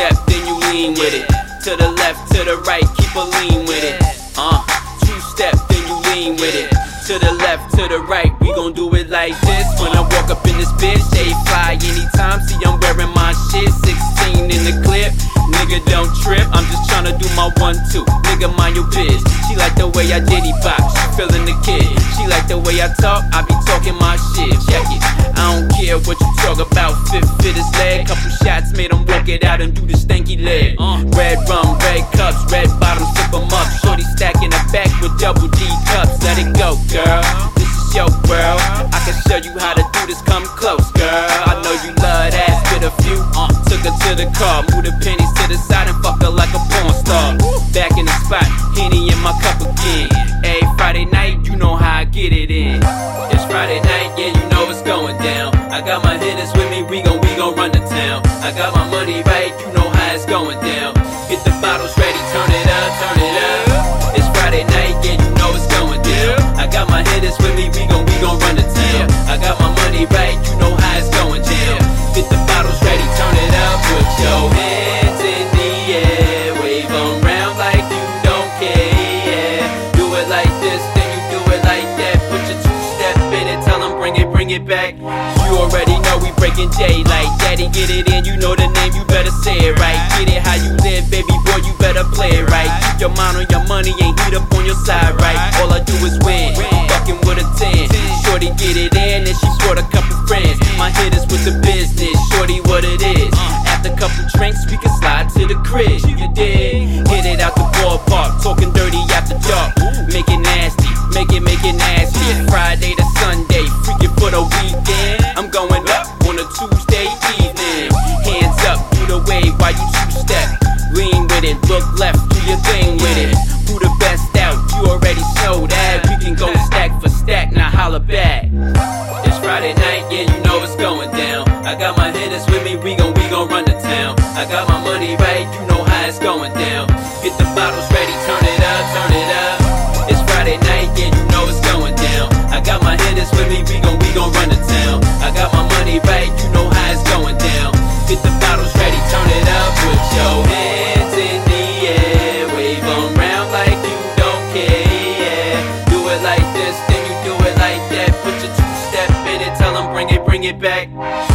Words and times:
step, 0.00 0.16
then 0.26 0.46
you 0.48 0.56
lean 0.72 0.92
with 0.96 1.12
it. 1.12 1.28
To 1.68 1.76
the 1.76 1.92
left, 2.00 2.32
to 2.32 2.40
the 2.40 2.56
right, 2.64 2.88
keep 2.96 3.12
a 3.12 3.24
lean 3.36 3.68
with 3.68 3.84
it. 3.84 4.00
Uh, 4.32 4.64
two 5.04 5.20
step, 5.20 5.52
then 5.68 5.84
you 5.84 5.96
lean 6.08 6.32
with 6.40 6.56
it. 6.56 6.72
To 7.04 7.20
the 7.20 7.32
left, 7.44 7.68
to 7.76 7.84
the 7.84 8.00
right, 8.08 8.32
we 8.40 8.48
gon' 8.54 8.72
do 8.72 8.88
it 8.96 9.10
like 9.10 9.36
this. 9.44 9.66
When 9.76 9.92
I 9.92 10.00
walk 10.00 10.32
up 10.32 10.40
in 10.48 10.56
this 10.56 10.72
bitch, 10.80 11.04
they 11.12 11.36
fly 11.44 11.76
anytime. 11.76 12.40
See, 12.48 12.56
I'm 12.64 12.80
wearing 12.80 13.12
my 13.12 13.36
shit, 13.52 13.68
16 13.68 14.48
in 14.48 14.62
the 14.64 14.80
clip. 14.88 15.12
Nigga, 15.52 15.84
don't 15.92 16.08
trip, 16.24 16.48
I'm 16.48 16.64
just 16.72 16.88
tryna 16.88 17.20
do 17.20 17.28
my 17.36 17.52
one 17.60 17.76
two. 17.92 18.06
Nigga, 18.24 18.48
mind 18.56 18.76
your 18.80 18.88
biz. 18.96 19.20
She 19.44 19.56
like 19.60 19.76
the 19.76 19.92
way 19.92 20.08
I 20.16 20.24
diddy 20.24 20.56
box, 20.64 20.80
she 20.96 21.06
feelin' 21.12 21.44
the 21.44 21.52
kid. 21.60 21.84
She 22.16 22.24
like 22.24 22.48
the 22.48 22.56
way 22.56 22.80
I 22.80 22.88
talk, 22.96 23.20
I 23.36 23.44
be 23.44 23.52
talking 23.68 23.98
my 24.00 24.16
shit. 24.32 24.56
Check 24.64 24.88
it, 24.88 25.02
I 25.36 25.59
don't 25.59 25.59
talk 26.42 26.58
about. 26.58 26.96
Fit, 27.08 27.24
fit 27.42 27.56
his 27.56 27.70
leg, 27.76 28.06
couple 28.06 28.30
shots 28.42 28.72
made 28.76 28.92
him 28.92 29.04
walk 29.06 29.28
it 29.28 29.44
out 29.44 29.60
and 29.60 29.74
do 29.74 29.82
the 29.86 29.94
stanky 29.94 30.36
leg. 30.40 30.76
Red 31.16 31.38
rum, 31.48 31.78
red 31.86 32.04
cups, 32.12 32.40
red 32.52 32.68
bottoms, 32.80 33.08
sip 33.16 33.32
'em 33.34 33.48
up. 33.52 33.68
Shorty 33.82 34.04
stacking 34.16 34.50
the 34.50 34.60
back 34.72 34.90
with 35.00 35.18
double 35.18 35.48
D 35.48 35.66
cups. 35.86 36.22
Let 36.24 36.38
it 36.38 36.50
go, 36.56 36.76
girl. 36.92 37.22
This 37.56 37.68
is 37.68 37.94
your 37.94 38.10
world. 38.28 38.60
I 38.92 38.98
can 39.04 39.16
show 39.28 39.38
you 39.42 39.52
how 39.58 39.74
to 39.74 39.84
do 39.92 40.06
this. 40.06 40.20
Come 40.22 40.44
close, 40.44 40.86
girl. 40.92 41.28
I 41.50 41.60
know 41.62 41.74
you 41.84 41.92
love 42.00 42.30
that. 42.32 42.66
Spit 42.66 42.82
a 42.84 42.90
few. 43.02 43.18
Uh, 43.36 43.48
took 43.68 43.80
her 43.86 43.94
to 44.04 44.10
the 44.14 44.26
car, 44.38 44.62
move 44.70 44.84
the 44.84 44.92
pennies 45.02 45.32
to 45.38 45.44
the 45.48 45.58
side 45.58 45.88
and 45.88 45.98
fuck 46.02 46.20
her 46.22 46.30
like 46.30 46.52
a 46.54 46.60
porn 46.70 46.94
star. 46.94 47.36
Back 47.72 47.96
in 47.98 48.06
the 48.06 48.16
spot, 48.24 48.48
henny 48.76 49.10
in 49.10 49.18
my 49.18 49.32
cup 49.42 49.60
again. 49.60 50.08
Hey, 50.42 50.60
Friday 50.76 51.04
night, 51.06 51.46
you 51.46 51.56
know 51.56 51.76
how 51.76 51.98
I 51.98 52.04
get 52.04 52.32
it 52.32 52.50
in. 52.50 52.80
I 58.24 58.52
got 58.56 58.74
my 58.74 58.88
money 58.90 59.22
right, 59.22 59.52
you 59.60 59.72
know 59.72 59.88
how 59.90 60.14
it's 60.14 60.26
going 60.26 60.69
bring 84.58 84.62
it, 84.62 84.66
back. 84.66 84.98
You 84.98 85.58
already 85.58 85.94
know 86.02 86.18
we 86.18 86.32
breaking 86.34 86.70
like 87.06 87.30
daddy, 87.38 87.68
get 87.70 87.90
it 87.90 88.10
in. 88.10 88.24
You 88.24 88.36
know 88.36 88.54
the 88.54 88.66
name, 88.66 88.92
you 88.94 89.04
better 89.06 89.30
say 89.30 89.54
it 89.54 89.78
right. 89.78 89.98
Get 90.18 90.34
it 90.34 90.42
how 90.42 90.58
you 90.58 90.74
live, 90.82 91.10
baby 91.10 91.34
boy, 91.46 91.62
you 91.62 91.74
better 91.78 92.04
play 92.10 92.30
it 92.30 92.48
right. 92.50 92.70
Keep 92.90 93.00
your 93.00 93.14
mind 93.14 93.36
on 93.38 93.46
your 93.50 93.66
money, 93.68 93.94
ain't 94.02 94.18
heat 94.20 94.34
up 94.34 94.50
on 94.54 94.66
your 94.66 94.78
side, 94.86 95.14
right? 95.20 95.38
All 95.60 95.70
I 95.70 95.80
do 95.80 95.94
is 96.02 96.18
win, 96.24 96.54
fucking 96.90 97.20
with 97.26 97.38
a 97.38 97.46
10. 97.58 97.86
Shorty 98.24 98.50
get 98.58 98.76
it 98.76 98.94
in, 98.94 99.26
and 99.26 99.36
she 99.36 99.48
brought 99.62 99.78
a 99.78 99.86
couple 99.94 100.16
friends. 100.26 100.58
My 100.78 100.90
hitters 100.90 101.26
with 101.30 101.44
the 101.44 101.54
business, 101.62 102.16
shorty 102.32 102.60
what 102.66 102.84
it 102.84 103.02
is. 103.02 103.30
After 103.70 103.92
a 103.92 103.96
couple 103.96 104.24
drinks, 104.34 104.66
we 104.70 104.78
can 104.78 104.90
slide 104.98 105.28
to 105.36 105.46
the 105.46 105.58
crib. 105.62 106.00
You 106.06 106.28
dig? 106.34 107.19
Friday 129.50 129.74
night, 129.74 130.06
yeah, 130.12 130.32
you 130.32 130.42
know 130.44 130.62
it's 130.62 130.76
going 130.76 131.10
down. 131.10 131.42
I 131.66 131.74
got 131.74 131.96
my 131.96 132.12
hitters 132.12 132.46
with 132.46 132.62
me, 132.62 132.76
we 132.76 132.94
gon' 132.94 133.12
we 133.14 133.28
gon' 133.28 133.48
run 133.48 133.64
the 133.64 133.72
town. 133.72 134.14
I 134.38 134.46
got 134.48 134.68
my 134.68 134.80
money 134.84 135.16
right, 135.16 135.42
you 135.42 135.66
know 135.66 135.82
how 135.82 136.06
it's 136.06 136.20
going 136.20 136.54
down. 136.54 136.79
It 160.50 160.58
back. 160.58 161.29